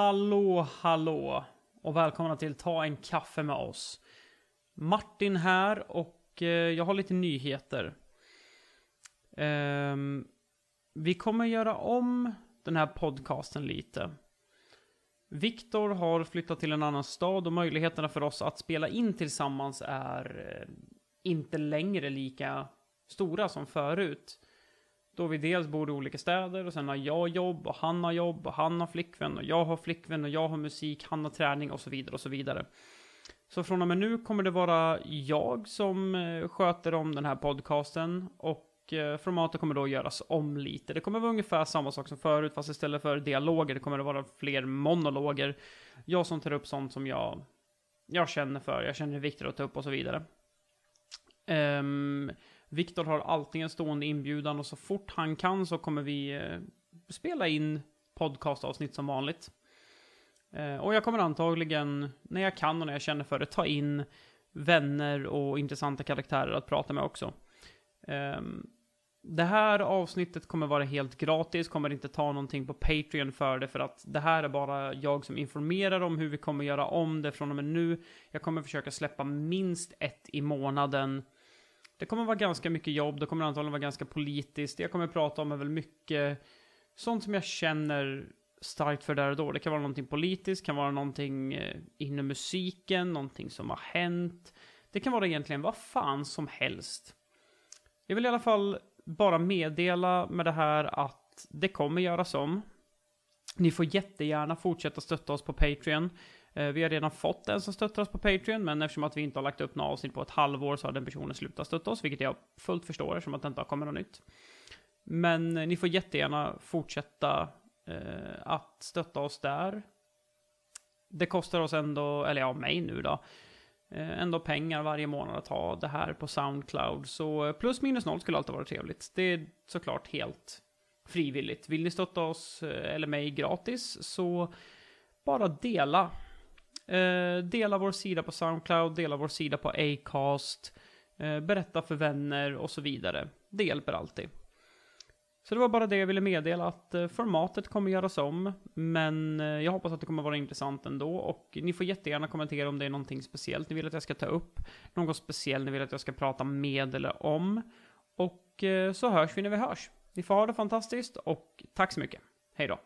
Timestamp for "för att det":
73.68-74.20